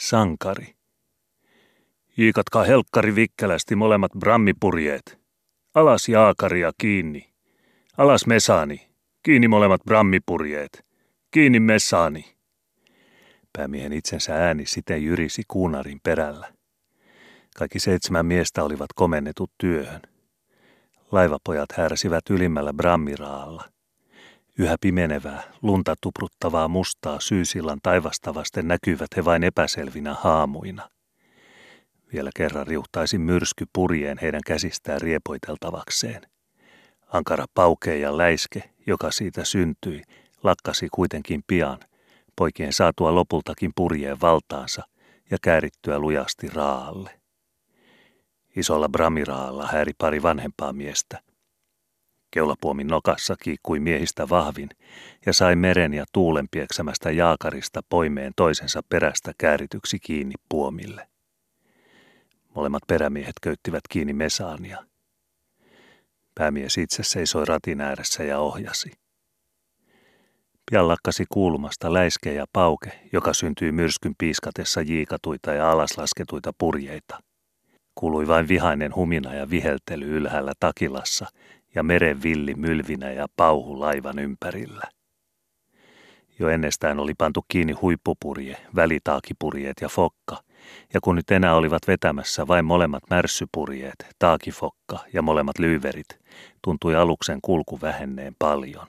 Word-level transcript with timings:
Sankari. 0.00 0.74
Iikatkaa 2.18 2.64
helkkari 2.64 3.14
vikkelästi 3.14 3.76
molemmat 3.76 4.12
brammipurjeet. 4.18 5.18
Alas 5.74 6.08
jaakaria 6.08 6.72
kiinni. 6.78 7.30
Alas 7.96 8.26
mesaani. 8.26 8.88
Kiinni 9.22 9.48
molemmat 9.48 9.80
brammipurjeet. 9.84 10.86
Kiinni 11.30 11.60
mesaani. 11.60 12.34
Päämiehen 13.52 13.92
itsensä 13.92 14.34
ääni 14.34 14.66
siten 14.66 15.04
jyrisi 15.04 15.42
kuunarin 15.48 16.00
perällä. 16.02 16.52
Kaikki 17.56 17.78
seitsemän 17.78 18.26
miestä 18.26 18.64
olivat 18.64 18.92
komennetut 18.94 19.50
työhön. 19.58 20.02
Laivapojat 21.12 21.72
härsivät 21.72 22.30
ylimmällä 22.30 22.72
brammiraalla. 22.72 23.64
Yhä 24.58 24.76
pimenevää, 24.80 25.42
lunta 25.62 25.94
tupruttavaa 26.00 26.68
mustaa 26.68 27.20
syysillan 27.20 27.78
taivasta 27.82 28.34
vasten 28.34 28.68
näkyvät 28.68 29.08
he 29.16 29.24
vain 29.24 29.44
epäselvinä 29.44 30.14
haamuina. 30.14 30.90
Vielä 32.12 32.30
kerran 32.36 32.66
riuhtaisi 32.66 33.18
myrsky 33.18 33.64
purjeen 33.72 34.18
heidän 34.22 34.40
käsistään 34.46 35.00
riepoiteltavakseen. 35.00 36.22
Ankara 37.12 37.44
paukee 37.54 37.98
ja 37.98 38.16
läiske, 38.16 38.62
joka 38.86 39.10
siitä 39.10 39.44
syntyi, 39.44 40.02
lakkasi 40.42 40.88
kuitenkin 40.92 41.42
pian, 41.46 41.78
poikien 42.36 42.72
saatua 42.72 43.14
lopultakin 43.14 43.72
purjeen 43.76 44.20
valtaansa 44.20 44.82
ja 45.30 45.38
käärittyä 45.42 45.98
lujasti 45.98 46.48
raalle. 46.48 47.20
Isolla 48.56 48.88
bramiraalla 48.88 49.66
häiri 49.66 49.92
pari 49.98 50.22
vanhempaa 50.22 50.72
miestä. 50.72 51.27
Keulapuomin 52.30 52.86
nokassa 52.86 53.36
kiikkui 53.42 53.80
miehistä 53.80 54.28
vahvin 54.28 54.68
ja 55.26 55.32
sai 55.32 55.56
meren 55.56 55.94
ja 55.94 56.04
tuulen 56.12 56.48
pieksämästä 56.50 57.10
jaakarista 57.10 57.80
poimeen 57.88 58.32
toisensa 58.36 58.80
perästä 58.88 59.32
käärityksi 59.38 59.98
kiinni 59.98 60.34
puomille. 60.48 61.08
Molemmat 62.54 62.82
perämiehet 62.86 63.34
köyttivät 63.42 63.82
kiinni 63.88 64.12
mesaania. 64.12 64.84
Päämies 66.34 66.78
itse 66.78 67.02
seisoi 67.02 67.44
ratin 67.44 67.80
ääressä 67.80 68.24
ja 68.24 68.38
ohjasi. 68.38 68.92
Pian 70.70 70.88
lakkasi 70.88 71.24
kuulumasta 71.28 71.92
läiske 71.92 72.32
ja 72.32 72.46
pauke, 72.52 73.00
joka 73.12 73.32
syntyi 73.32 73.72
myrskyn 73.72 74.14
piiskatessa 74.18 74.80
jiikatuita 74.80 75.52
ja 75.52 75.70
alaslasketuita 75.70 76.52
purjeita. 76.58 77.18
Kuului 77.94 78.26
vain 78.26 78.48
vihainen 78.48 78.94
humina 78.94 79.34
ja 79.34 79.50
viheltely 79.50 80.16
ylhäällä 80.16 80.52
takilassa 80.60 81.26
ja 81.74 81.82
meren 81.82 82.22
villi 82.22 82.54
mylvinä 82.54 83.10
ja 83.10 83.26
pauhu 83.36 83.80
laivan 83.80 84.18
ympärillä. 84.18 84.82
Jo 86.38 86.48
ennestään 86.48 87.00
oli 87.00 87.14
pantu 87.18 87.44
kiinni 87.48 87.72
huippupurje, 87.72 88.56
välitaakipurjeet 88.76 89.76
ja 89.80 89.88
fokka, 89.88 90.42
ja 90.94 91.00
kun 91.00 91.16
nyt 91.16 91.30
enää 91.30 91.54
olivat 91.54 91.88
vetämässä 91.88 92.46
vain 92.46 92.64
molemmat 92.64 93.02
märssypurjeet, 93.10 94.06
taakifokka 94.18 94.98
ja 95.12 95.22
molemmat 95.22 95.58
lyyverit, 95.58 96.08
tuntui 96.64 96.96
aluksen 96.96 97.38
kulku 97.42 97.78
vähenneen 97.82 98.34
paljon. 98.38 98.86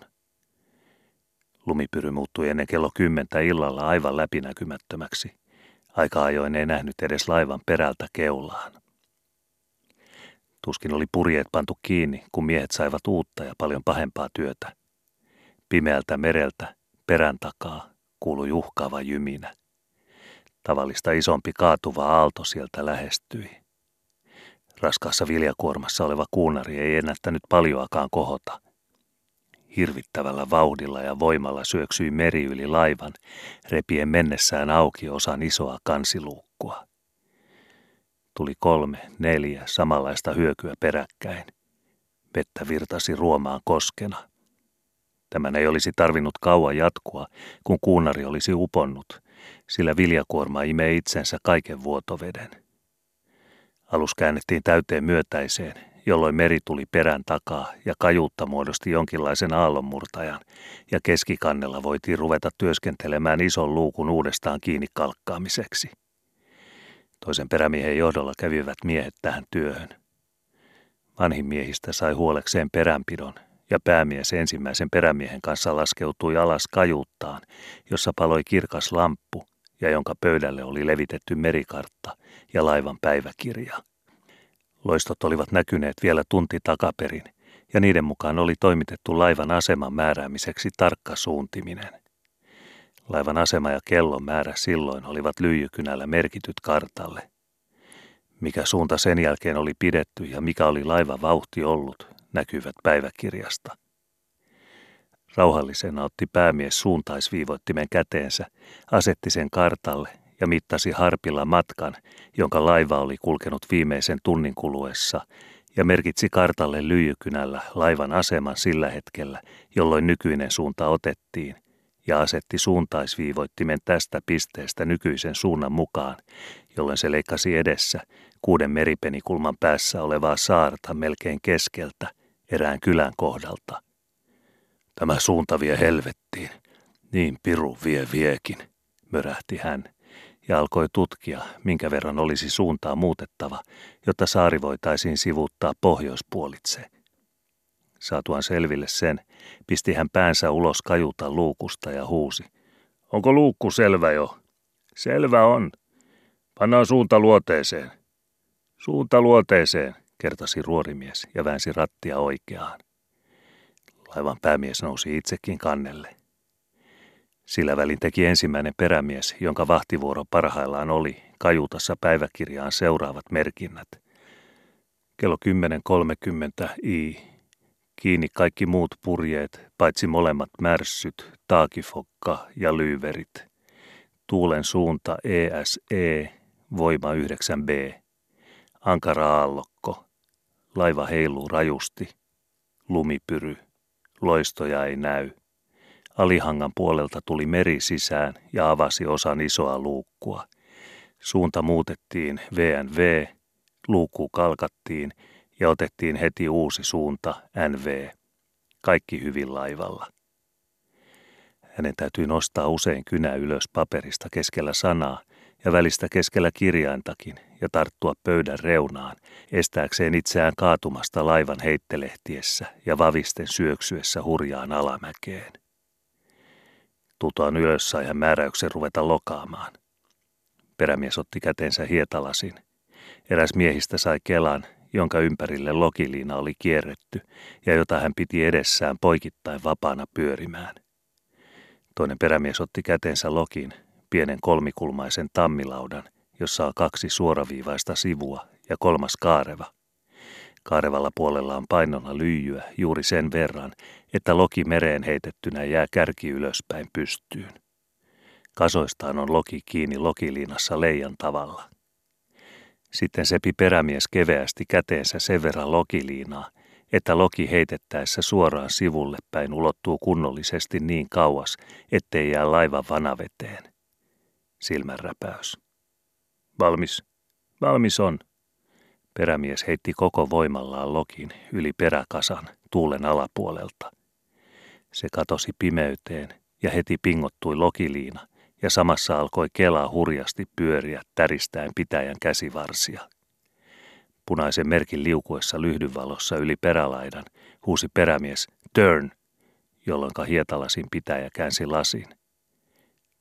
Lumipyry 1.66 2.12
muuttui 2.12 2.50
ennen 2.50 2.68
kello 2.68 2.90
kymmentä 2.96 3.40
illalla 3.40 3.88
aivan 3.88 4.18
läpinäkymättömäksi. 4.18 5.36
Aika 5.96 6.24
ajoin 6.24 6.56
ei 6.56 6.66
nähnyt 6.66 6.96
edes 7.02 7.30
laivan 7.30 7.60
perältä 7.66 8.08
keulaan. 8.14 8.72
Tuskin 10.66 10.94
oli 10.94 11.06
purjeet 11.12 11.48
pantu 11.52 11.78
kiinni, 11.82 12.24
kun 12.32 12.46
miehet 12.46 12.72
saivat 12.72 13.08
uutta 13.08 13.44
ja 13.44 13.54
paljon 13.58 13.82
pahempaa 13.86 14.28
työtä. 14.34 14.74
Pimeältä 15.70 16.18
mereltä, 16.18 16.76
perän 17.08 17.38
takaa, 17.40 17.90
kuului 18.20 18.52
uhkaava 18.52 19.02
jyminä. 19.02 19.54
Tavallista 20.64 21.12
isompi 21.12 21.52
kaatuva 21.60 22.06
aalto 22.06 22.44
sieltä 22.44 22.86
lähestyi. 22.86 23.50
Raskaassa 24.82 25.28
viljakuormassa 25.28 26.06
oleva 26.06 26.26
kuunari 26.32 26.80
ei 26.80 26.96
ennättänyt 26.96 27.42
paljoakaan 27.50 28.08
kohota. 28.12 28.62
Hirvittävällä 29.78 30.50
vauhdilla 30.50 31.02
ja 31.02 31.20
voimalla 31.20 31.64
syöksyi 31.64 32.12
meri 32.12 32.44
yli 32.44 32.68
laivan, 32.68 33.14
repien 33.70 34.10
mennessään 34.10 34.70
auki 34.70 35.10
osan 35.10 35.44
isoa 35.44 35.78
kansiluukkua. 35.84 36.89
Tuli 38.40 38.54
kolme, 38.60 38.98
neljä 39.18 39.64
samanlaista 39.66 40.34
hyökyä 40.34 40.74
peräkkäin. 40.80 41.44
Vettä 42.36 42.68
virtasi 42.68 43.16
ruomaan 43.16 43.62
koskena. 43.66 44.18
Tämän 45.30 45.56
ei 45.56 45.68
olisi 45.68 45.92
tarvinnut 45.96 46.38
kauan 46.42 46.78
jatkua, 46.78 47.28
kun 47.64 47.78
kuunari 47.82 48.26
olisi 48.26 48.54
uponnut, 48.54 49.22
sillä 49.70 49.98
viljakuorma 49.98 50.62
imee 50.62 50.96
itsensä 50.96 51.38
kaiken 51.44 51.84
vuotoveden. 51.84 52.50
Alus 53.86 54.16
käännettiin 54.16 54.62
täyteen 54.64 55.04
myötäiseen, 55.04 55.74
jolloin 56.06 56.36
meri 56.36 56.58
tuli 56.66 56.84
perän 56.92 57.22
takaa 57.26 57.74
ja 57.86 57.94
kajuutta 58.00 58.46
muodosti 58.46 58.92
jonkinlaisen 58.92 59.54
aallonmurtajan, 59.54 60.40
ja 60.92 61.00
keskikannella 61.04 61.84
voitiin 61.84 62.20
ruveta 62.20 62.50
työskentelemään 62.58 63.42
ison 63.42 63.76
luukun 63.76 64.10
uudestaan 64.10 64.60
kiinni 64.62 64.88
kalkkaamiseksi. 64.94 65.90
Toisen 67.26 67.50
perämiehen 67.50 67.98
johdolla 67.98 68.34
kävivät 68.40 68.78
miehet 68.86 69.16
tähän 69.22 69.44
työhön. 69.52 69.90
Vanhin 71.20 71.46
miehistä 71.46 71.94
sai 71.94 72.14
huolekseen 72.14 72.70
peränpidon 72.70 73.34
ja 73.70 73.80
päämies 73.84 74.34
ensimmäisen 74.34 74.90
perämiehen 74.90 75.42
kanssa 75.42 75.76
laskeutui 75.76 76.38
alas 76.38 76.68
kajuuttaan, 76.68 77.42
jossa 77.92 78.12
paloi 78.16 78.44
kirkas 78.44 78.92
lamppu 78.92 79.46
ja 79.82 79.90
jonka 79.90 80.14
pöydälle 80.22 80.64
oli 80.64 80.88
levitetty 80.88 81.36
merikartta 81.36 82.18
ja 82.54 82.66
laivan 82.66 82.98
päiväkirja. 83.02 83.78
Loistot 84.84 85.24
olivat 85.24 85.52
näkyneet 85.52 85.94
vielä 86.04 86.24
tunti 86.30 86.58
takaperin, 86.64 87.24
ja 87.74 87.80
niiden 87.80 88.04
mukaan 88.04 88.40
oli 88.40 88.54
toimitettu 88.60 89.20
laivan 89.20 89.52
aseman 89.52 89.94
määräämiseksi 89.94 90.70
tarkka 90.78 91.16
suuntiminen. 91.16 91.90
Laivan 93.10 93.38
asema 93.38 93.72
ja 93.72 93.80
kellon 93.86 94.24
määrä 94.24 94.54
silloin 94.56 95.06
olivat 95.06 95.40
lyijykynällä 95.40 96.08
merkityt 96.08 96.54
kartalle. 96.64 97.30
Mikä 98.42 98.66
suunta 98.66 98.98
sen 98.98 99.20
jälkeen 99.20 99.58
oli 99.58 99.72
pidetty 99.80 100.24
ja 100.24 100.42
mikä 100.42 100.66
oli 100.66 100.84
laiva 100.84 101.22
vauhti 101.22 101.64
ollut, 101.64 102.08
näkyvät 102.34 102.76
päiväkirjasta. 102.84 103.78
Rauhallisena 105.36 106.04
otti 106.04 106.26
päämies 106.34 106.80
suuntaisviivoittimen 106.80 107.88
käteensä, 107.92 108.46
asetti 108.92 109.30
sen 109.30 109.50
kartalle 109.52 110.10
ja 110.42 110.48
mittasi 110.48 110.92
harpilla 110.92 111.46
matkan, 111.46 111.96
jonka 112.38 112.66
laiva 112.66 113.00
oli 113.00 113.18
kulkenut 113.18 113.62
viimeisen 113.72 114.18
tunnin 114.24 114.56
kuluessa, 114.56 115.22
ja 115.78 115.86
merkitsi 115.86 116.28
kartalle 116.32 116.88
lyijykynällä 116.88 117.62
laivan 117.76 118.12
aseman 118.12 118.58
sillä 118.58 118.90
hetkellä, 118.90 119.42
jolloin 119.76 120.08
nykyinen 120.08 120.52
suunta 120.52 120.88
otettiin, 120.88 121.56
ja 122.10 122.22
asetti 122.22 122.58
suuntaisviivoittimen 122.58 123.80
tästä 123.86 124.20
pisteestä 124.26 124.86
nykyisen 124.86 125.36
suunnan 125.36 125.72
mukaan, 125.72 126.18
jolloin 126.78 126.98
se 126.98 127.12
leikkasi 127.12 127.58
edessä 127.58 128.02
kuuden 128.42 128.72
meripenikulman 128.72 129.56
päässä 129.60 130.04
olevaa 130.04 130.38
saarta 130.38 130.94
melkein 130.94 131.40
keskeltä 131.42 132.08
erään 132.52 132.80
kylän 132.80 133.14
kohdalta. 133.18 133.82
Tämä 134.96 135.20
suunta 135.20 135.60
vie 135.60 135.80
helvettiin, 135.80 136.50
niin 137.12 137.38
piru 137.44 137.78
vie 137.86 138.08
viekin, 138.14 138.58
mörähti 139.12 139.58
hän 139.58 139.84
ja 140.48 140.60
alkoi 140.60 140.88
tutkia, 140.94 141.42
minkä 141.64 141.92
verran 141.92 142.20
olisi 142.20 142.50
suuntaa 142.50 142.96
muutettava, 142.96 143.62
jotta 144.08 144.26
saari 144.26 144.62
voitaisiin 144.62 145.18
sivuuttaa 145.18 145.74
pohjoispuolitse. 145.82 146.99
Saatuaan 148.00 148.44
selville 148.44 148.88
sen, 148.88 149.20
pisti 149.68 149.94
hän 149.94 150.10
päänsä 150.14 150.52
ulos 150.52 150.82
kajuta 150.82 151.32
luukusta 151.32 151.92
ja 151.92 152.06
huusi. 152.06 152.44
Onko 153.12 153.34
luukku 153.34 153.72
selvä 153.72 154.12
jo? 154.12 154.38
Selvä 154.96 155.46
on. 155.46 155.72
Pannaan 156.60 156.86
suunta 156.86 157.20
luoteeseen. 157.20 157.92
Suunta 158.78 159.22
luoteeseen, 159.22 159.96
kertasi 160.22 160.62
ruorimies 160.62 161.28
ja 161.36 161.46
väänsi 161.46 161.74
rattia 161.74 162.18
oikeaan. 162.18 162.80
Laivan 164.16 164.38
päämies 164.42 164.84
nousi 164.84 165.18
itsekin 165.18 165.58
kannelle. 165.58 166.16
Sillä 167.46 167.78
välin 167.78 168.00
teki 168.00 168.26
ensimmäinen 168.26 168.74
perämies, 168.78 169.36
jonka 169.40 169.68
vahtivuoro 169.68 170.24
parhaillaan 170.32 170.90
oli, 170.90 171.22
kajutassa 171.40 171.96
päiväkirjaan 172.02 172.72
seuraavat 172.72 173.32
merkinnät. 173.32 173.88
Kello 175.18 175.38
10.30 176.66 176.76
I. 176.84 177.29
Kiinni 178.02 178.28
kaikki 178.34 178.66
muut 178.66 178.96
purjeet, 179.04 179.62
paitsi 179.78 180.08
molemmat 180.08 180.50
märssyt, 180.62 181.32
taakifokka 181.48 182.48
ja 182.56 182.78
lyyverit. 182.78 183.46
Tuulen 184.28 184.64
suunta 184.64 185.18
ESE, 185.24 185.82
e, 185.92 186.34
voima 186.78 187.14
9B. 187.14 187.94
Ankara-aallokko. 188.82 190.06
Laiva 190.76 191.06
heiluu 191.06 191.48
rajusti. 191.48 192.10
Lumipyry. 192.90 193.58
Loistoja 194.22 194.86
ei 194.86 194.96
näy. 194.96 195.32
Alihangan 196.18 196.72
puolelta 196.76 197.20
tuli 197.26 197.46
meri 197.46 197.80
sisään 197.80 198.34
ja 198.54 198.72
avasi 198.72 199.06
osan 199.06 199.42
isoa 199.42 199.80
luukkua. 199.80 200.46
Suunta 201.20 201.62
muutettiin 201.62 202.40
VNV, 202.56 203.26
luukku 203.88 204.30
kalkattiin 204.30 205.12
ja 205.60 205.70
otettiin 205.70 206.16
heti 206.16 206.50
uusi 206.50 206.84
suunta 206.84 207.42
NV. 207.70 208.10
Kaikki 208.82 209.24
hyvin 209.24 209.54
laivalla. 209.54 210.08
Hänen 211.80 211.94
täytyy 211.98 212.28
nostaa 212.28 212.68
usein 212.68 213.06
kynä 213.06 213.36
ylös 213.36 213.64
paperista 213.74 214.28
keskellä 214.32 214.74
sanaa 214.74 215.22
ja 215.66 215.72
välistä 215.72 216.08
keskellä 216.12 216.50
kirjaintakin 216.54 217.36
ja 217.62 217.68
tarttua 217.72 218.14
pöydän 218.24 218.60
reunaan, 218.60 219.16
estääkseen 219.52 220.16
itseään 220.16 220.54
kaatumasta 220.58 221.26
laivan 221.26 221.60
heittelehtiessä 221.64 222.66
ja 222.86 222.98
vavisten 222.98 223.48
syöksyessä 223.48 224.24
hurjaan 224.24 224.72
alamäkeen. 224.72 225.54
Tutoan 227.20 227.58
ylös 227.58 227.90
sai 227.90 228.06
hän 228.06 228.18
määräyksen 228.18 228.72
ruveta 228.72 229.08
lokaamaan. 229.08 229.74
Perämies 230.78 231.18
otti 231.18 231.40
kätensä 231.40 231.86
hietalasin. 231.86 232.54
Eräs 233.30 233.56
miehistä 233.56 233.98
sai 233.98 234.18
kelan, 234.24 234.66
jonka 234.94 235.20
ympärille 235.20 235.72
lokiliina 235.72 236.36
oli 236.36 236.54
kierretty 236.60 237.22
ja 237.66 237.76
jota 237.76 238.00
hän 238.00 238.12
piti 238.16 238.46
edessään 238.46 238.98
poikittain 239.02 239.64
vapaana 239.64 240.06
pyörimään. 240.14 240.76
Toinen 241.96 242.18
perämies 242.20 242.62
otti 242.62 242.82
kätensä 242.84 243.34
lokin, 243.34 243.74
pienen 244.10 244.38
kolmikulmaisen 244.42 245.28
tammilaudan, 245.34 246.04
jossa 246.40 246.66
on 246.66 246.74
kaksi 246.76 247.10
suoraviivaista 247.10 247.96
sivua 247.96 248.46
ja 248.70 248.76
kolmas 248.80 249.18
kaareva. 249.18 249.66
Kaarevalla 250.64 251.10
puolella 251.16 251.58
on 251.58 251.66
painona 251.70 252.18
lyijyä 252.18 252.64
juuri 252.78 253.04
sen 253.04 253.32
verran, 253.32 253.72
että 254.14 254.38
loki 254.38 254.64
mereen 254.64 255.04
heitettynä 255.04 255.64
jää 255.64 255.86
kärki 255.92 256.30
ylöspäin 256.30 256.88
pystyyn. 256.94 257.54
Kasoistaan 258.56 259.20
on 259.20 259.34
loki 259.34 259.60
kiinni 259.66 259.98
lokiliinassa 259.98 260.82
leijan 260.82 261.16
tavalla. 261.18 261.70
Sitten 262.92 263.26
sepi 263.26 263.54
perämies 263.54 264.08
keveästi 264.08 264.64
käteensä 264.68 265.20
sen 265.20 265.44
verran 265.44 265.72
lokiliinaa, 265.72 266.50
että 266.92 267.18
loki 267.18 267.52
heitettäessä 267.52 268.22
suoraan 268.22 268.70
sivulle 268.70 269.18
päin 269.32 269.54
ulottuu 269.54 269.98
kunnollisesti 269.98 270.80
niin 270.80 271.08
kauas, 271.10 271.58
ettei 271.92 272.32
jää 272.32 272.52
laivan 272.52 272.84
vanaveteen. 272.90 273.64
Silmänräpäys. 274.62 275.58
Valmis. 276.60 277.04
Valmis 277.62 278.00
on. 278.00 278.20
Perämies 279.14 279.68
heitti 279.68 279.94
koko 279.94 280.30
voimallaan 280.30 280.94
lokin 280.94 281.30
yli 281.54 281.74
peräkasan 281.74 282.50
tuulen 282.72 283.06
alapuolelta. 283.06 283.92
Se 284.94 285.08
katosi 285.14 285.52
pimeyteen 285.60 286.30
ja 286.64 286.70
heti 286.70 286.98
pingottui 287.02 287.56
lokiliina 287.56 288.28
ja 288.62 288.70
samassa 288.70 289.20
alkoi 289.20 289.48
kelaa 289.54 289.90
hurjasti 289.90 290.46
pyöriä 290.56 291.02
täristäen 291.16 291.72
pitäjän 291.76 292.16
käsivarsia. 292.22 293.02
Punaisen 294.26 294.70
merkin 294.70 295.04
liukuessa 295.04 295.62
lyhdynvalossa 295.62 296.38
yli 296.38 296.56
perälaidan 296.56 297.26
huusi 297.66 297.88
perämies 297.94 298.48
turn, 298.74 299.12
jolloin 299.86 300.12
hietalasin 300.28 300.86
pitäjä 300.92 301.30
käänsi 301.34 301.66
lasin. 301.66 302.06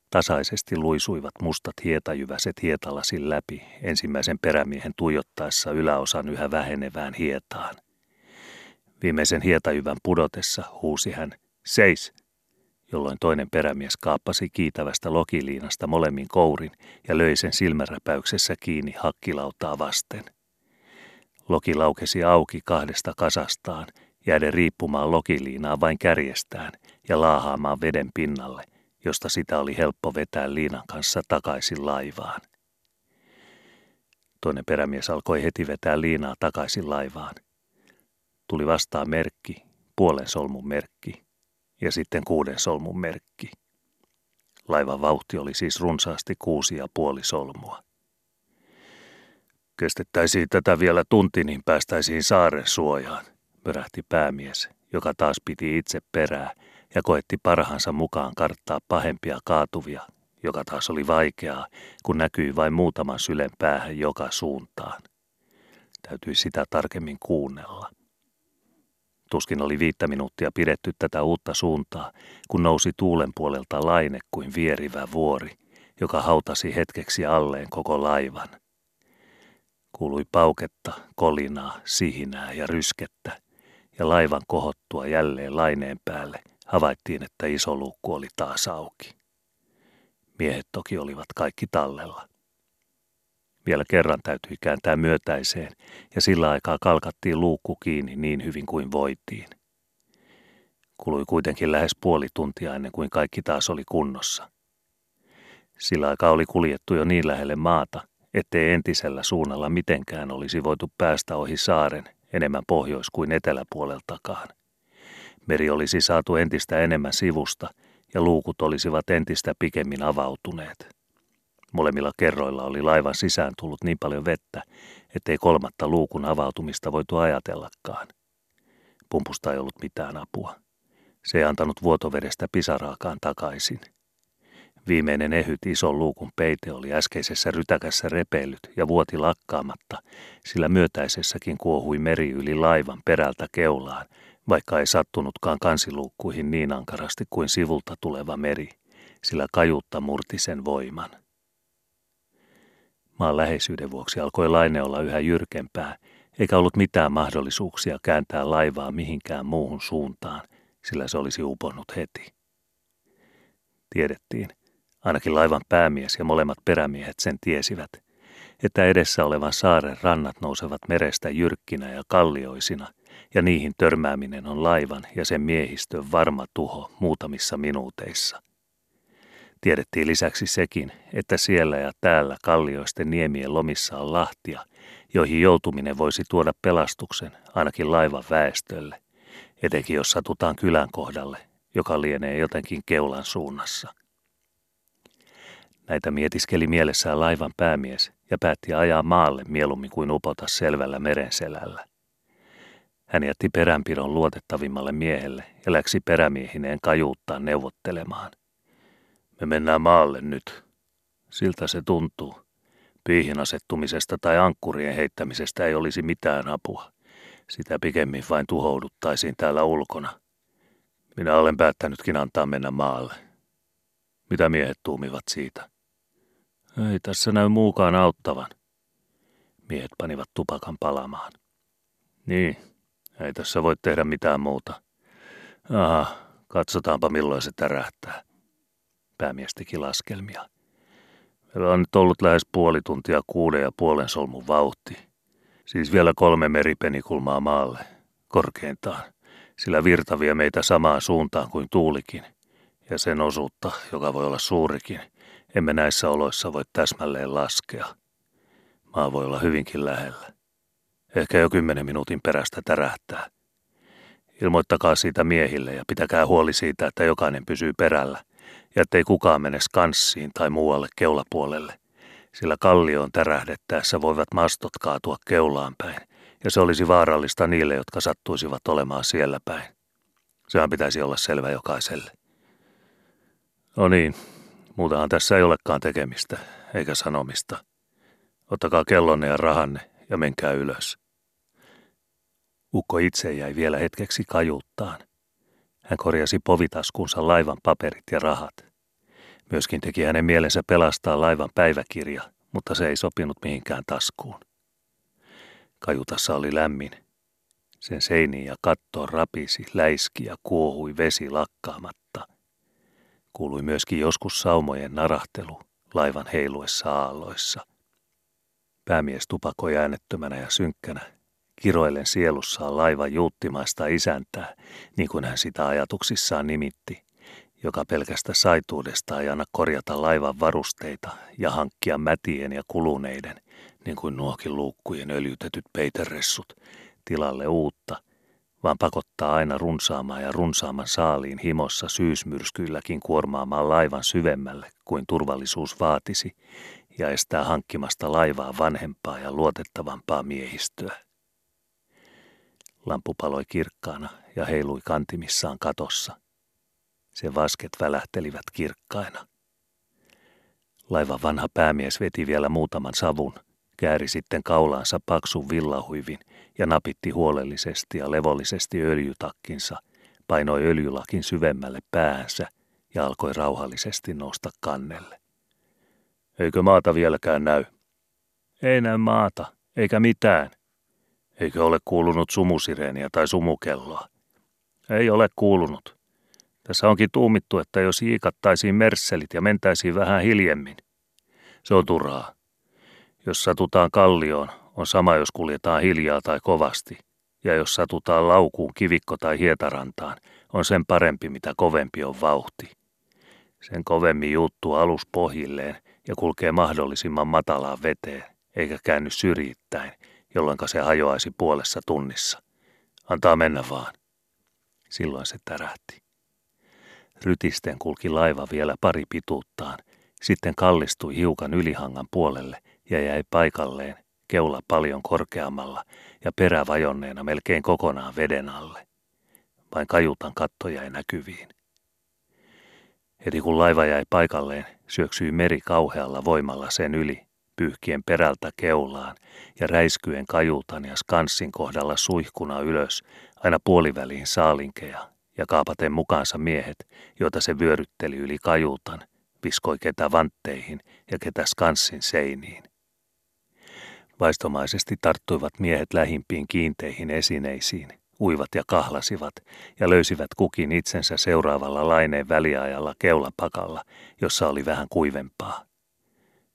Tasaisesti 0.09 0.77
luisuivat 0.77 1.31
mustat 1.41 1.73
hietajyväset 1.83 2.61
hietalasin 2.61 3.29
läpi 3.29 3.63
ensimmäisen 3.81 4.39
perämiehen 4.39 4.91
tuijottaessa 4.97 5.71
yläosan 5.71 6.29
yhä 6.29 6.51
vähenevään 6.51 7.13
hietaan. 7.13 7.75
Viimeisen 9.03 9.41
hietajyvän 9.41 9.97
pudotessa 10.03 10.63
huusi 10.81 11.11
hän, 11.11 11.31
seis, 11.65 12.13
jolloin 12.91 13.17
toinen 13.19 13.47
perämies 13.49 13.97
kaappasi 13.97 14.49
kiitävästä 14.49 15.13
lokiliinasta 15.13 15.87
molemmin 15.87 16.27
kourin 16.27 16.71
ja 17.07 17.17
löi 17.17 17.35
sen 17.35 17.53
silmänräpäyksessä 17.53 18.55
kiinni 18.59 18.91
hakkilautaa 18.91 19.77
vasten. 19.77 20.23
Loki 21.49 21.75
laukesi 21.75 22.23
auki 22.23 22.59
kahdesta 22.65 23.13
kasastaan, 23.17 23.87
jääden 24.25 24.53
riippumaan 24.53 25.11
lokiliinaa 25.11 25.79
vain 25.79 25.97
kärjestään 25.97 26.71
ja 27.09 27.21
laahaamaan 27.21 27.81
veden 27.81 28.09
pinnalle, 28.13 28.63
josta 29.05 29.29
sitä 29.29 29.59
oli 29.59 29.77
helppo 29.77 30.13
vetää 30.13 30.53
liinan 30.53 30.83
kanssa 30.87 31.21
takaisin 31.27 31.85
laivaan. 31.85 32.41
Toinen 34.41 34.63
perämies 34.65 35.09
alkoi 35.09 35.43
heti 35.43 35.67
vetää 35.67 36.01
liinaa 36.01 36.35
takaisin 36.39 36.89
laivaan. 36.89 37.35
Tuli 38.47 38.67
vastaan 38.67 39.09
merkki, 39.09 39.63
puolen 39.95 40.27
solmun 40.27 40.67
merkki, 40.67 41.28
ja 41.81 41.91
sitten 41.91 42.23
kuuden 42.23 42.59
solmun 42.59 42.99
merkki. 42.99 43.51
Laivan 44.67 45.01
vauhti 45.01 45.37
oli 45.37 45.53
siis 45.53 45.81
runsaasti 45.81 46.35
kuusi 46.39 46.75
ja 46.75 46.87
puoli 46.93 47.23
solmua. 47.23 47.83
Kestettäisiin 49.79 50.49
tätä 50.49 50.79
vielä 50.79 51.03
tunti, 51.09 51.43
niin 51.43 51.61
päästäisiin 51.65 52.23
saaren 52.23 52.67
suojaan, 52.67 53.25
mörähti 53.65 54.01
päämies, 54.09 54.69
joka 54.93 55.13
taas 55.17 55.37
piti 55.45 55.77
itse 55.77 55.99
perää 56.11 56.53
ja 56.95 57.01
koetti 57.03 57.37
parhaansa 57.43 57.91
mukaan 57.91 58.33
karttaa 58.37 58.79
pahempia 58.87 59.39
kaatuvia, 59.45 60.01
joka 60.43 60.63
taas 60.65 60.89
oli 60.89 61.07
vaikeaa, 61.07 61.67
kun 62.03 62.17
näkyi 62.17 62.55
vain 62.55 62.73
muutaman 62.73 63.19
sylen 63.19 63.49
päähän 63.59 63.97
joka 63.97 64.27
suuntaan. 64.31 65.01
Täytyi 66.01 66.35
sitä 66.35 66.65
tarkemmin 66.69 67.17
kuunnella. 67.19 67.89
Tuskin 69.29 69.61
oli 69.61 69.79
viittä 69.79 70.07
minuuttia 70.07 70.51
pidetty 70.53 70.91
tätä 70.99 71.23
uutta 71.23 71.53
suuntaa, 71.53 72.11
kun 72.47 72.63
nousi 72.63 72.91
tuulen 72.97 73.29
puolelta 73.35 73.85
laine 73.85 74.19
kuin 74.31 74.51
vierivä 74.55 75.07
vuori, 75.11 75.55
joka 76.01 76.21
hautasi 76.21 76.75
hetkeksi 76.75 77.25
alleen 77.25 77.69
koko 77.69 78.03
laivan. 78.03 78.47
Kuului 79.91 80.23
pauketta, 80.31 80.93
kolinaa, 81.15 81.79
sihinää 81.85 82.53
ja 82.53 82.67
ryskettä, 82.67 83.41
ja 83.99 84.09
laivan 84.09 84.41
kohottua 84.47 85.07
jälleen 85.07 85.55
laineen 85.55 85.97
päälle 86.05 86.39
havaittiin, 86.65 87.23
että 87.23 87.47
iso 87.47 87.75
luukku 87.75 88.13
oli 88.13 88.27
taas 88.35 88.67
auki. 88.67 89.11
Miehet 90.39 90.67
toki 90.71 90.97
olivat 90.97 91.25
kaikki 91.35 91.65
tallella. 91.71 92.28
Vielä 93.69 93.83
kerran 93.89 94.19
täytyi 94.23 94.57
kääntää 94.61 94.95
myötäiseen, 94.95 95.71
ja 96.15 96.21
sillä 96.21 96.49
aikaa 96.49 96.77
kalkattiin 96.81 97.39
luukku 97.39 97.75
kiinni 97.83 98.15
niin 98.15 98.43
hyvin 98.43 98.65
kuin 98.65 98.91
voitiin. 98.91 99.45
Kului 100.97 101.23
kuitenkin 101.27 101.71
lähes 101.71 101.91
puoli 102.01 102.27
tuntia 102.33 102.75
ennen 102.75 102.91
kuin 102.91 103.09
kaikki 103.09 103.41
taas 103.41 103.69
oli 103.69 103.83
kunnossa. 103.91 104.49
Sillä 105.79 106.07
aikaa 106.07 106.31
oli 106.31 106.45
kuljettu 106.45 106.95
jo 106.95 107.05
niin 107.05 107.27
lähelle 107.27 107.55
maata, 107.55 108.01
ettei 108.33 108.73
entisellä 108.73 109.23
suunnalla 109.23 109.69
mitenkään 109.69 110.31
olisi 110.31 110.63
voitu 110.63 110.91
päästä 110.97 111.35
ohi 111.35 111.57
saaren 111.57 112.03
enemmän 112.33 112.63
pohjois- 112.67 113.09
kuin 113.13 113.31
eteläpuoleltakaan. 113.31 114.47
Meri 115.47 115.69
olisi 115.69 116.01
saatu 116.01 116.35
entistä 116.35 116.79
enemmän 116.79 117.13
sivusta 117.13 117.69
ja 118.13 118.21
luukut 118.21 118.61
olisivat 118.61 119.09
entistä 119.09 119.53
pikemmin 119.59 120.03
avautuneet. 120.03 120.98
Molemmilla 121.73 122.11
kerroilla 122.17 122.63
oli 122.63 122.81
laivan 122.81 123.15
sisään 123.15 123.53
tullut 123.59 123.83
niin 123.83 123.97
paljon 123.99 124.25
vettä, 124.25 124.63
ettei 125.15 125.37
kolmatta 125.37 125.87
luukun 125.87 126.25
avautumista 126.25 126.91
voitu 126.91 127.17
ajatellakaan. 127.17 128.07
Pumpusta 129.09 129.53
ei 129.53 129.59
ollut 129.59 129.81
mitään 129.81 130.17
apua. 130.17 130.55
Se 131.25 131.37
ei 131.37 131.43
antanut 131.43 131.83
vuotovedestä 131.83 132.47
pisaraakaan 132.51 133.17
takaisin. 133.21 133.79
Viimeinen 134.87 135.33
ehyt 135.33 135.65
ison 135.65 135.99
luukun 135.99 136.31
peite 136.35 136.71
oli 136.71 136.93
äskeisessä 136.93 137.51
rytäkässä 137.51 138.09
repeillyt 138.09 138.59
ja 138.77 138.87
vuoti 138.87 139.17
lakkaamatta, 139.17 139.97
sillä 140.45 140.69
myötäisessäkin 140.69 141.57
kuohui 141.57 141.97
meri 141.97 142.31
yli 142.31 142.55
laivan 142.55 143.01
perältä 143.05 143.47
keulaan, 143.51 144.05
vaikka 144.49 144.79
ei 144.79 144.87
sattunutkaan 144.87 145.57
kansiluukkuihin 145.61 146.51
niin 146.51 146.73
ankarasti 146.73 147.23
kuin 147.29 147.49
sivulta 147.49 147.95
tuleva 148.01 148.37
meri, 148.37 148.69
sillä 149.23 149.45
kajuutta 149.53 150.01
murti 150.01 150.37
sen 150.37 150.65
voiman. 150.65 151.09
Maan 153.19 153.37
läheisyyden 153.37 153.91
vuoksi 153.91 154.19
alkoi 154.19 154.49
laine 154.49 154.81
olla 154.81 155.01
yhä 155.01 155.19
jyrkempää, 155.19 155.95
eikä 156.39 156.57
ollut 156.57 156.75
mitään 156.75 157.11
mahdollisuuksia 157.11 157.97
kääntää 158.03 158.49
laivaa 158.49 158.91
mihinkään 158.91 159.45
muuhun 159.45 159.81
suuntaan, 159.81 160.41
sillä 160.85 161.07
se 161.07 161.17
olisi 161.17 161.43
uponnut 161.43 161.95
heti. 161.95 162.33
Tiedettiin, 163.89 164.47
ainakin 165.05 165.35
laivan 165.35 165.61
päämies 165.69 166.15
ja 166.19 166.25
molemmat 166.25 166.57
perämiehet 166.65 167.19
sen 167.19 167.37
tiesivät, 167.41 167.89
että 168.63 168.85
edessä 168.85 169.25
olevan 169.25 169.53
saaren 169.53 169.97
rannat 170.01 170.41
nousevat 170.41 170.81
merestä 170.87 171.29
jyrkkinä 171.29 171.91
ja 171.91 172.01
kallioisina, 172.07 172.87
ja 173.35 173.41
niihin 173.41 173.71
törmääminen 173.77 174.47
on 174.47 174.63
laivan 174.63 175.03
ja 175.15 175.25
sen 175.25 175.41
miehistön 175.41 176.11
varma 176.11 176.45
tuho 176.53 176.91
muutamissa 176.99 177.57
minuuteissa. 177.57 178.41
Tiedettiin 179.61 180.07
lisäksi 180.07 180.47
sekin, 180.47 180.91
että 181.13 181.37
siellä 181.37 181.77
ja 181.77 181.91
täällä 182.01 182.37
kallioisten 182.43 183.09
niemien 183.09 183.53
lomissa 183.53 183.97
on 183.97 184.13
lahtia, 184.13 184.65
joihin 185.13 185.41
joutuminen 185.41 185.97
voisi 185.97 186.23
tuoda 186.29 186.51
pelastuksen 186.61 187.31
ainakin 187.55 187.91
laivan 187.91 188.23
väestölle, 188.29 189.01
etenkin 189.61 189.95
jos 189.95 190.11
satutaan 190.11 190.55
kylän 190.55 190.87
kohdalle, 190.91 191.37
joka 191.75 192.01
lienee 192.01 192.37
jotenkin 192.37 192.81
keulan 192.85 193.25
suunnassa. 193.25 193.93
Näitä 195.87 196.11
mietiskeli 196.11 196.67
mielessään 196.67 197.19
laivan 197.19 197.51
päämies 197.57 198.11
ja 198.31 198.37
päätti 198.37 198.73
ajaa 198.73 199.03
maalle 199.03 199.43
mieluummin 199.47 199.89
kuin 199.89 200.11
upota 200.11 200.45
selvällä 200.47 200.99
merenselällä. 200.99 201.85
Hän 203.05 203.23
jätti 203.23 203.49
peränpidon 203.49 204.13
luotettavimmalle 204.13 204.91
miehelle 204.91 205.43
ja 205.65 205.71
läksi 205.71 205.99
perämiehineen 205.99 206.79
kajuuttaan 206.81 207.45
neuvottelemaan. 207.45 208.31
Me 209.39 209.45
mennään 209.45 209.81
maalle 209.81 210.21
nyt. 210.21 210.63
Siltä 211.31 211.67
se 211.67 211.81
tuntuu. 211.85 212.41
Piihin 213.03 213.39
asettumisesta 213.39 214.17
tai 214.21 214.37
ankkurien 214.37 214.95
heittämisestä 214.95 215.65
ei 215.65 215.75
olisi 215.75 216.01
mitään 216.01 216.47
apua. 216.47 216.91
Sitä 217.49 217.77
pikemmin 217.81 218.23
vain 218.29 218.45
tuhouduttaisiin 218.49 219.33
täällä 219.37 219.63
ulkona. 219.63 220.19
Minä 221.17 221.35
olen 221.35 221.57
päättänytkin 221.57 222.17
antaa 222.17 222.45
mennä 222.45 222.71
maalle. 222.71 223.13
Mitä 224.29 224.49
miehet 224.49 224.79
tuumivat 224.83 225.23
siitä? 225.29 225.69
Ei 226.91 226.99
tässä 226.99 227.31
näy 227.31 227.47
muukaan 227.47 227.95
auttavan. 227.95 228.47
Miehet 229.69 229.91
panivat 229.97 230.29
tupakan 230.33 230.77
palamaan. 230.79 231.31
Niin, 232.25 232.57
ei 233.19 233.33
tässä 233.33 233.63
voi 233.63 233.75
tehdä 233.81 234.03
mitään 234.03 234.39
muuta. 234.39 234.81
Aha, 235.69 236.17
katsotaanpa 236.47 237.09
milloin 237.09 237.41
se 237.41 237.51
tärähtää. 237.55 238.28
Päämies 239.19 239.53
teki 239.53 239.77
laskelmia. 239.77 240.49
Meillä 241.55 241.73
on 241.73 241.79
nyt 241.79 241.95
ollut 241.95 242.21
lähes 242.21 242.41
puoli 242.51 242.79
tuntia 242.85 243.21
kuuden 243.27 243.61
ja 243.61 243.71
puolen 243.77 244.09
solmun 244.09 244.47
vauhti. 244.47 244.97
Siis 245.65 245.91
vielä 245.91 246.13
kolme 246.15 246.49
meripenikulmaa 246.49 247.39
maalle, 247.39 247.79
korkeintaan, 248.27 249.03
sillä 249.57 249.83
virta 249.83 250.19
vie 250.19 250.33
meitä 250.33 250.61
samaan 250.61 251.01
suuntaan 251.01 251.49
kuin 251.49 251.67
tuulikin, 251.71 252.23
ja 252.89 252.97
sen 252.99 253.21
osuutta, 253.21 253.71
joka 253.91 254.13
voi 254.13 254.25
olla 254.25 254.39
suurikin, 254.39 254.99
emme 255.55 255.73
näissä 255.73 256.09
oloissa 256.09 256.53
voi 256.53 256.63
täsmälleen 256.73 257.33
laskea. 257.33 257.85
Maa 258.95 259.11
voi 259.11 259.25
olla 259.25 259.39
hyvinkin 259.39 259.85
lähellä. 259.85 260.33
Ehkä 261.15 261.37
jo 261.37 261.49
kymmenen 261.49 261.85
minuutin 261.85 262.19
perästä 262.23 262.61
tärähtää. 262.65 263.29
Ilmoittakaa 264.41 264.95
siitä 264.95 265.23
miehille 265.23 265.73
ja 265.73 265.83
pitäkää 265.87 266.25
huoli 266.25 266.53
siitä, 266.53 266.87
että 266.87 267.03
jokainen 267.03 267.45
pysyy 267.45 267.73
perällä 267.77 268.23
ja 268.75 268.81
ettei 268.81 269.03
kukaan 269.03 269.41
mene 269.41 269.59
skanssiin 269.59 270.31
tai 270.33 270.49
muualle 270.49 270.87
keulapuolelle, 270.95 271.79
sillä 272.33 272.55
kallioon 272.59 273.11
tärähdettäessä 273.11 274.01
voivat 274.01 274.27
mastot 274.33 274.71
kaatua 274.81 275.17
keulaan 275.27 275.75
päin, 275.77 275.97
ja 276.43 276.51
se 276.51 276.59
olisi 276.59 276.87
vaarallista 276.87 277.47
niille, 277.47 277.75
jotka 277.75 278.01
sattuisivat 278.01 278.67
olemaan 278.67 279.03
siellä 279.03 279.39
päin. 279.45 279.75
Sehän 280.47 280.69
pitäisi 280.69 281.01
olla 281.01 281.17
selvä 281.17 281.51
jokaiselle. 281.51 282.11
No 283.75 283.87
niin, 283.87 284.15
muutahan 284.75 285.09
tässä 285.09 285.37
ei 285.37 285.43
olekaan 285.43 285.79
tekemistä, 285.79 286.37
eikä 286.73 286.95
sanomista. 286.95 287.63
Ottakaa 288.51 288.83
kellonne 288.87 289.27
ja 289.27 289.37
rahanne 289.37 289.79
ja 290.09 290.17
menkää 290.17 290.51
ylös. 290.51 290.97
Ukko 292.73 292.97
itse 292.97 293.33
jäi 293.33 293.55
vielä 293.55 293.77
hetkeksi 293.77 294.23
kajuuttaan. 294.27 295.08
Hän 295.89 295.97
korjasi 295.97 296.39
povitaskunsa 296.39 297.27
laivan 297.27 297.57
paperit 297.63 298.03
ja 298.11 298.19
rahat. 298.19 298.53
Myöskin 299.51 299.81
teki 299.81 300.03
hänen 300.03 300.25
mielensä 300.25 300.61
pelastaa 300.67 301.21
laivan 301.21 301.49
päiväkirja, 301.55 302.21
mutta 302.51 302.75
se 302.75 302.87
ei 302.87 302.95
sopinut 302.95 303.37
mihinkään 303.43 303.83
taskuun. 303.87 304.39
Kajutassa 305.79 306.35
oli 306.35 306.55
lämmin. 306.55 306.91
Sen 307.79 308.01
seiniin 308.01 308.45
ja 308.45 308.55
kattoon 308.61 309.09
rapisi, 309.09 309.65
läiski 309.73 310.25
ja 310.25 310.35
kuohui 310.43 310.97
vesi 310.97 311.29
lakkaamatta. 311.29 312.27
Kuului 313.33 313.61
myöskin 313.61 313.99
joskus 313.99 314.41
saumojen 314.41 314.95
narahtelu 314.95 315.61
laivan 315.93 316.25
heiluessa 316.33 316.91
aalloissa. 316.91 317.65
Päämies 318.85 319.23
tupakoi 319.27 319.77
äänettömänä 319.77 320.37
ja 320.37 320.49
synkkänä 320.49 321.18
kiroillen 321.61 322.05
sielussaan 322.05 322.77
laivan 322.77 323.13
juuttimaista 323.13 323.87
isäntää, 323.87 324.55
niin 324.97 325.09
kuin 325.09 325.25
hän 325.25 325.37
sitä 325.37 325.67
ajatuksissaan 325.67 326.47
nimitti, 326.47 327.03
joka 327.63 327.83
pelkästä 327.85 328.33
saituudesta 328.33 329.21
ei 329.21 329.29
anna 329.29 329.43
korjata 329.51 330.01
laivan 330.01 330.39
varusteita 330.39 331.09
ja 331.37 331.51
hankkia 331.51 331.97
mätien 331.97 332.51
ja 332.51 332.61
kuluneiden, 332.67 333.41
niin 333.85 333.95
kuin 333.95 334.17
nuokin 334.17 334.55
luukkujen 334.55 335.11
öljytetyt 335.11 335.65
peiteressut, 335.73 336.53
tilalle 337.05 337.47
uutta, 337.47 338.01
vaan 338.63 338.77
pakottaa 338.79 339.33
aina 339.35 339.57
runsaamaan 339.57 340.21
ja 340.21 340.31
runsaaman 340.31 340.87
saaliin 340.87 341.39
himossa 341.39 341.89
syysmyrskyilläkin 341.89 342.99
kuormaamaan 342.99 343.69
laivan 343.69 344.03
syvemmälle 344.03 344.69
kuin 344.85 345.05
turvallisuus 345.07 345.79
vaatisi 345.79 346.35
ja 346.99 347.09
estää 347.09 347.43
hankkimasta 347.43 348.11
laivaa 348.11 348.53
vanhempaa 348.59 349.19
ja 349.19 349.31
luotettavampaa 349.31 350.23
miehistöä. 350.23 351.08
Lampu 352.89 353.13
paloi 353.13 353.43
kirkkaana 353.47 354.09
ja 354.35 354.45
heilui 354.45 354.79
kantimissaan 354.85 355.57
katossa. 355.59 356.19
Sen 357.13 357.35
vasket 357.35 357.69
välähtelivät 357.79 358.41
kirkkaina. 358.53 359.27
Laivan 360.89 361.19
vanha 361.23 361.47
päämies 361.53 361.99
veti 361.99 362.27
vielä 362.27 362.49
muutaman 362.49 362.93
savun, 362.93 363.33
kääri 363.77 364.07
sitten 364.07 364.43
kaulaansa 364.43 364.99
paksun 365.05 365.49
villahuivin 365.49 366.19
ja 366.57 366.65
napitti 366.65 367.09
huolellisesti 367.09 367.97
ja 367.97 368.11
levollisesti 368.11 368.81
öljytakkinsa, 368.81 369.79
painoi 370.27 370.63
öljylakin 370.63 371.23
syvemmälle 371.23 371.79
päänsä 371.91 372.47
ja 372.95 373.05
alkoi 373.05 373.33
rauhallisesti 373.33 374.13
nousta 374.13 374.49
kannelle. 374.59 375.19
Eikö 376.39 376.61
maata 376.61 376.93
vieläkään 376.93 377.43
näy? 377.43 377.65
Ei 378.61 378.81
näy 378.81 378.97
maata, 378.97 379.45
eikä 379.75 379.99
mitään, 379.99 380.51
Eikö 381.39 381.65
ole 381.65 381.77
kuulunut 381.85 382.29
sumusireeniä 382.29 383.09
tai 383.11 383.27
sumukelloa? 383.27 384.07
Ei 384.89 385.09
ole 385.09 385.29
kuulunut. 385.35 385.97
Tässä 386.63 386.89
onkin 386.89 387.09
tuumittu, 387.11 387.59
että 387.59 387.81
jos 387.81 388.01
iikattaisiin 388.01 388.75
mersselit 388.75 389.33
ja 389.33 389.41
mentäisiin 389.41 389.95
vähän 389.95 390.21
hiljemmin. 390.21 390.77
Se 391.63 391.73
on 391.73 391.85
turhaa. 391.85 392.33
Jos 393.25 393.43
satutaan 393.43 393.91
kallioon, 393.91 394.47
on 394.75 394.87
sama 394.87 395.15
jos 395.15 395.31
kuljetaan 395.31 395.81
hiljaa 395.81 396.21
tai 396.23 396.39
kovasti. 396.43 396.97
Ja 397.43 397.55
jos 397.55 397.75
satutaan 397.75 398.27
laukuun, 398.27 398.71
kivikko 398.73 399.17
tai 399.17 399.39
hietarantaan, 399.39 400.17
on 400.53 400.65
sen 400.65 400.85
parempi, 400.85 401.29
mitä 401.29 401.53
kovempi 401.57 402.03
on 402.03 402.15
vauhti. 402.21 402.71
Sen 403.61 403.83
kovemmin 403.83 404.31
juuttuu 404.31 404.73
alus 404.73 405.01
pohjilleen 405.11 405.75
ja 406.07 406.15
kulkee 406.15 406.51
mahdollisimman 406.51 407.27
matalaan 407.27 407.77
veteen, 407.83 408.23
eikä 408.55 408.77
käänny 408.83 409.09
syrjittäin, 409.09 409.91
jolloin 410.35 410.57
se 410.65 410.79
hajoaisi 410.79 411.31
puolessa 411.37 411.79
tunnissa. 411.85 412.41
Antaa 413.09 413.35
mennä 413.35 413.63
vaan. 413.69 413.93
Silloin 414.89 415.25
se 415.25 415.37
tärähti. 415.45 416.03
Rytisten 417.23 417.79
kulki 417.79 418.09
laiva 418.09 418.47
vielä 418.51 418.75
pari 418.81 419.03
pituuttaan, 419.09 419.77
sitten 420.21 420.55
kallistui 420.55 421.15
hiukan 421.15 421.53
ylihangan 421.53 422.07
puolelle 422.11 422.61
ja 422.89 423.01
jäi 423.01 423.23
paikalleen, 423.29 423.95
keula 424.27 424.59
paljon 424.67 425.03
korkeammalla 425.03 425.83
ja 426.25 426.31
perä 426.35 426.65
vajonneena 426.67 427.23
melkein 427.23 427.63
kokonaan 427.63 428.15
veden 428.15 428.49
alle. 428.49 428.87
Vain 429.75 429.87
kajutan 429.87 430.33
katto 430.35 430.69
jäi 430.69 430.89
näkyviin. 430.89 431.47
Heti 433.25 433.41
kun 433.41 433.59
laiva 433.59 433.85
jäi 433.85 434.03
paikalleen, 434.09 434.65
syöksyi 434.87 435.31
meri 435.31 435.61
kauhealla 435.61 436.25
voimalla 436.25 436.69
sen 436.69 436.95
yli 436.95 437.28
pyyhkien 437.59 438.03
perältä 438.03 438.49
keulaan 438.57 439.15
ja 439.59 439.67
räiskyen 439.67 440.25
kajutan 440.25 440.85
ja 440.85 440.95
skanssin 440.95 441.51
kohdalla 441.51 441.97
suihkuna 441.97 442.59
ylös 442.59 443.03
aina 443.35 443.57
puoliväliin 443.63 444.27
saalinkeja 444.27 445.09
ja 445.37 445.45
kaapaten 445.45 445.91
mukaansa 445.91 446.37
miehet, 446.37 446.87
joita 447.19 447.41
se 447.41 447.59
vyörytteli 447.59 448.15
yli 448.15 448.37
kajutan, 448.43 448.99
viskoi 449.43 449.77
ketä 449.81 450.11
vantteihin 450.11 450.79
ja 451.11 451.17
ketä 451.19 451.45
skanssin 451.45 452.01
seiniin. 452.01 452.63
Vaistomaisesti 454.19 454.95
tarttuivat 455.01 455.59
miehet 455.59 455.93
lähimpiin 455.93 456.45
kiinteihin 456.47 457.09
esineisiin, 457.09 457.87
uivat 458.19 458.49
ja 458.55 458.63
kahlasivat 458.67 459.33
ja 459.79 459.89
löysivät 459.89 460.33
kukin 460.37 460.71
itsensä 460.71 461.17
seuraavalla 461.17 461.87
laineen 461.87 462.29
väliajalla 462.29 462.93
keulapakalla, 462.99 463.83
jossa 464.21 464.47
oli 464.47 464.65
vähän 464.65 464.87
kuivempaa. 464.89 465.68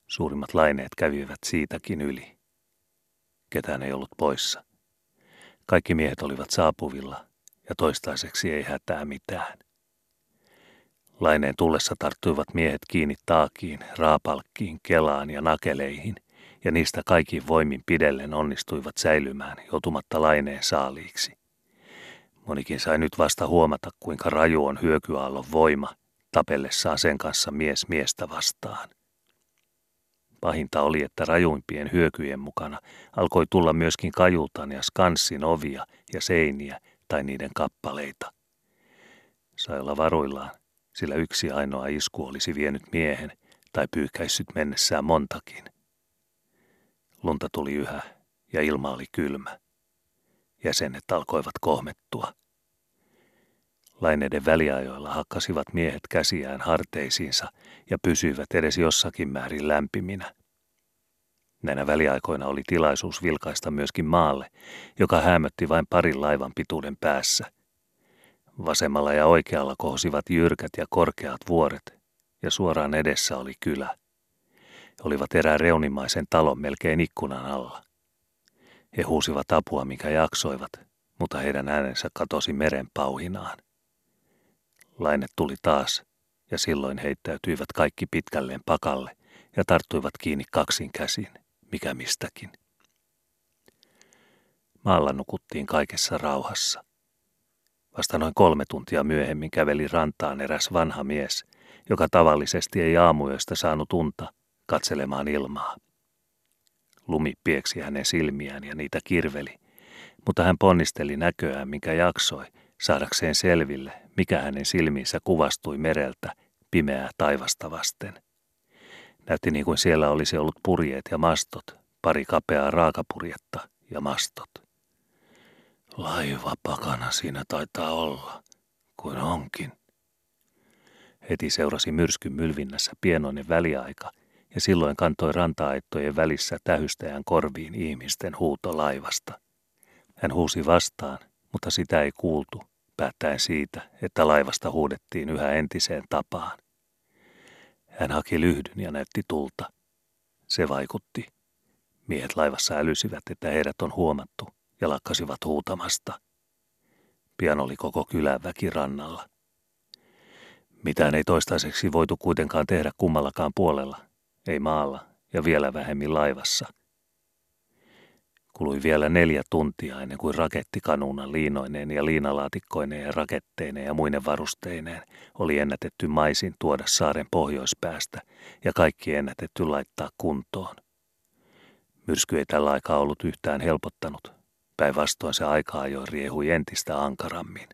Suurimmat 0.06 0.54
laineet 0.54 0.94
kävivät 0.98 1.38
siitäkin 1.46 2.00
yli. 2.00 2.36
Ketään 3.50 3.82
ei 3.82 3.92
ollut 3.92 4.10
poissa. 4.16 4.64
Kaikki 5.66 5.94
miehet 5.94 6.22
olivat 6.22 6.50
saapuvilla 6.50 7.26
ja 7.68 7.74
toistaiseksi 7.78 8.52
ei 8.52 8.62
hätää 8.62 9.04
mitään. 9.04 9.58
Laineen 11.20 11.54
tullessa 11.58 11.94
tarttuivat 11.98 12.54
miehet 12.54 12.80
kiinni 12.88 13.14
taakiin, 13.26 13.78
raapalkkiin, 13.98 14.80
kelaan 14.82 15.30
ja 15.30 15.40
nakeleihin, 15.40 16.14
ja 16.64 16.72
niistä 16.72 17.02
kaikki 17.06 17.46
voimin 17.46 17.82
pidellen 17.86 18.34
onnistuivat 18.34 18.96
säilymään 18.98 19.56
joutumatta 19.72 20.22
laineen 20.22 20.62
saaliiksi. 20.62 21.38
Monikin 22.46 22.80
sai 22.80 22.98
nyt 22.98 23.18
vasta 23.18 23.46
huomata, 23.46 23.90
kuinka 24.00 24.30
raju 24.30 24.66
on 24.66 24.78
hyökyaallon 24.82 25.44
voima, 25.52 25.94
tapellessaan 26.32 26.98
sen 26.98 27.18
kanssa 27.18 27.50
mies 27.50 27.88
miestä 27.88 28.28
vastaan. 28.28 28.88
Pahinta 30.44 30.82
oli, 30.82 31.02
että 31.02 31.24
rajuimpien 31.24 31.92
hyökyjen 31.92 32.40
mukana 32.40 32.80
alkoi 33.16 33.44
tulla 33.50 33.72
myöskin 33.72 34.12
kajutan 34.12 34.72
ja 34.72 34.82
skanssin 34.82 35.44
ovia 35.44 35.86
ja 36.14 36.20
seiniä 36.20 36.80
tai 37.08 37.24
niiden 37.24 37.50
kappaleita. 37.54 38.32
Sai 39.58 39.80
olla 39.80 39.96
varuillaan, 39.96 40.50
sillä 40.94 41.14
yksi 41.14 41.50
ainoa 41.50 41.86
isku 41.86 42.26
olisi 42.26 42.54
vienyt 42.54 42.82
miehen 42.92 43.32
tai 43.72 43.86
pyyhkäissyt 43.90 44.46
mennessään 44.54 45.04
montakin. 45.04 45.64
Lunta 47.22 47.48
tuli 47.52 47.72
yhä 47.72 48.00
ja 48.52 48.62
ilma 48.62 48.90
oli 48.90 49.04
kylmä. 49.12 49.58
Jäsenet 50.64 51.04
alkoivat 51.12 51.54
kohmettua. 51.60 52.32
Laineiden 54.00 54.44
väliajoilla 54.44 55.10
hakkasivat 55.14 55.72
miehet 55.72 56.02
käsiään 56.10 56.60
harteisiinsa 56.60 57.46
ja 57.90 57.98
pysyivät 58.02 58.46
edes 58.54 58.78
jossakin 58.78 59.28
määrin 59.28 59.68
lämpiminä. 59.68 60.34
Näinä 61.62 61.86
väliaikoina 61.86 62.46
oli 62.46 62.62
tilaisuus 62.66 63.22
vilkaista 63.22 63.70
myöskin 63.70 64.04
maalle, 64.04 64.50
joka 64.98 65.20
hämötti 65.20 65.68
vain 65.68 65.86
parin 65.90 66.20
laivan 66.20 66.52
pituuden 66.54 66.96
päässä. 67.00 67.52
Vasemmalla 68.64 69.12
ja 69.12 69.26
oikealla 69.26 69.74
kohosivat 69.78 70.30
jyrkät 70.30 70.70
ja 70.76 70.86
korkeat 70.90 71.40
vuoret, 71.48 71.98
ja 72.42 72.50
suoraan 72.50 72.94
edessä 72.94 73.36
oli 73.36 73.52
kylä. 73.60 73.96
He 74.84 75.02
olivat 75.04 75.34
erään 75.34 75.60
reunimaisen 75.60 76.24
talon 76.30 76.60
melkein 76.60 77.00
ikkunan 77.00 77.46
alla. 77.46 77.82
He 78.96 79.02
huusivat 79.02 79.52
apua, 79.52 79.84
mikä 79.84 80.08
jaksoivat, 80.10 80.70
mutta 81.20 81.38
heidän 81.38 81.68
äänensä 81.68 82.08
katosi 82.12 82.52
meren 82.52 82.88
pauhinaan. 82.94 83.58
Laine 84.98 85.26
tuli 85.36 85.54
taas, 85.62 86.02
ja 86.50 86.58
silloin 86.58 86.98
heittäytyivät 86.98 87.72
kaikki 87.74 88.06
pitkälleen 88.06 88.60
pakalle 88.66 89.16
ja 89.56 89.64
tarttuivat 89.66 90.12
kiinni 90.20 90.44
kaksin 90.52 90.90
käsin, 90.92 91.28
mikä 91.72 91.94
mistäkin. 91.94 92.50
Maalla 94.84 95.12
nukuttiin 95.12 95.66
kaikessa 95.66 96.18
rauhassa. 96.18 96.84
Vasta 97.96 98.18
noin 98.18 98.34
kolme 98.34 98.64
tuntia 98.70 99.04
myöhemmin 99.04 99.50
käveli 99.50 99.88
rantaan 99.88 100.40
eräs 100.40 100.72
vanha 100.72 101.04
mies, 101.04 101.44
joka 101.90 102.08
tavallisesti 102.10 102.82
ei 102.82 102.96
aamuyöstä 102.96 103.54
saanut 103.54 103.92
unta, 103.92 104.32
katselemaan 104.66 105.28
ilmaa. 105.28 105.76
Lumi 107.08 107.32
pieksi 107.44 107.80
hänen 107.80 108.04
silmiään 108.04 108.64
ja 108.64 108.74
niitä 108.74 108.98
kirveli, 109.04 109.54
mutta 110.26 110.44
hän 110.44 110.58
ponnisteli 110.58 111.16
näköään, 111.16 111.68
minkä 111.68 111.92
jaksoi, 111.92 112.46
saadakseen 112.84 113.34
selville, 113.34 113.92
mikä 114.16 114.40
hänen 114.40 114.64
silmiinsä 114.64 115.18
kuvastui 115.24 115.78
mereltä 115.78 116.32
pimeää 116.70 117.10
taivasta 117.18 117.70
vasten. 117.70 118.22
Näytti 119.28 119.50
niin 119.50 119.64
kuin 119.64 119.78
siellä 119.78 120.10
olisi 120.10 120.36
ollut 120.36 120.54
purjeet 120.62 121.04
ja 121.10 121.18
mastot, 121.18 121.64
pari 122.02 122.24
kapeaa 122.24 122.70
raakapurjetta 122.70 123.68
ja 123.90 124.00
mastot. 124.00 124.50
Laiva 125.96 126.54
pakana 126.62 127.10
siinä 127.10 127.42
taitaa 127.48 127.92
olla, 127.92 128.42
kuin 128.96 129.18
onkin. 129.18 129.72
Heti 131.30 131.50
seurasi 131.50 131.92
myrskyn 131.92 132.32
mylvinnässä 132.32 132.92
pienoinen 133.00 133.48
väliaika, 133.48 134.10
ja 134.54 134.60
silloin 134.60 134.96
kantoi 134.96 135.32
rantaaittojen 135.32 136.16
välissä 136.16 136.56
tähystäjän 136.64 137.22
korviin 137.24 137.74
ihmisten 137.74 138.38
huuto 138.38 138.76
laivasta. 138.76 139.40
Hän 140.16 140.34
huusi 140.34 140.66
vastaan, 140.66 141.18
mutta 141.52 141.70
sitä 141.70 142.02
ei 142.02 142.12
kuultu, 142.12 142.62
päättäen 142.96 143.40
siitä, 143.40 143.90
että 144.02 144.28
laivasta 144.28 144.70
huudettiin 144.70 145.28
yhä 145.28 145.52
entiseen 145.52 146.02
tapaan. 146.08 146.58
Hän 147.86 148.10
haki 148.10 148.40
lyhdyn 148.40 148.80
ja 148.80 148.90
näytti 148.90 149.22
tulta. 149.28 149.68
Se 150.48 150.68
vaikutti. 150.68 151.26
Miehet 152.06 152.36
laivassa 152.36 152.74
älysivät, 152.74 153.22
että 153.30 153.48
heidät 153.48 153.82
on 153.82 153.92
huomattu, 153.96 154.48
ja 154.80 154.88
lakkasivat 154.88 155.44
huutamasta. 155.44 156.20
Pian 157.36 157.60
oli 157.60 157.76
koko 157.76 158.04
kylän 158.04 158.42
väki 158.42 158.70
rannalla. 158.70 159.28
Mitään 160.84 161.14
ei 161.14 161.24
toistaiseksi 161.24 161.92
voitu 161.92 162.16
kuitenkaan 162.16 162.66
tehdä 162.66 162.90
kummallakaan 162.96 163.52
puolella, 163.56 163.98
ei 164.48 164.58
maalla 164.58 165.06
ja 165.32 165.44
vielä 165.44 165.72
vähemmin 165.72 166.14
laivassa– 166.14 166.66
Kului 168.56 168.82
vielä 168.82 169.08
neljä 169.08 169.42
tuntia 169.50 170.00
ennen 170.00 170.18
kuin 170.18 170.34
rakettikanuuna 170.34 171.32
liinoineen 171.32 171.90
ja 171.90 172.04
liinalaatikkoineen 172.04 173.02
ja 173.02 173.12
raketteineen 173.12 173.86
ja 173.86 173.94
muinen 173.94 174.24
varusteineen 174.24 175.02
oli 175.38 175.58
ennätetty 175.58 176.06
maisin 176.06 176.54
tuoda 176.58 176.84
saaren 176.86 177.26
pohjoispäästä 177.30 178.20
ja 178.64 178.72
kaikki 178.76 179.14
ennätetty 179.14 179.64
laittaa 179.64 180.08
kuntoon. 180.18 180.76
Myrsky 182.06 182.38
ei 182.38 182.44
tällä 182.44 182.70
aikaa 182.70 182.98
ollut 182.98 183.24
yhtään 183.24 183.60
helpottanut. 183.60 184.32
Päinvastoin 184.76 185.34
se 185.34 185.44
aika 185.44 185.86
jo 185.86 186.04
riehui 186.08 186.50
entistä 186.50 187.04
ankarammin. 187.04 187.68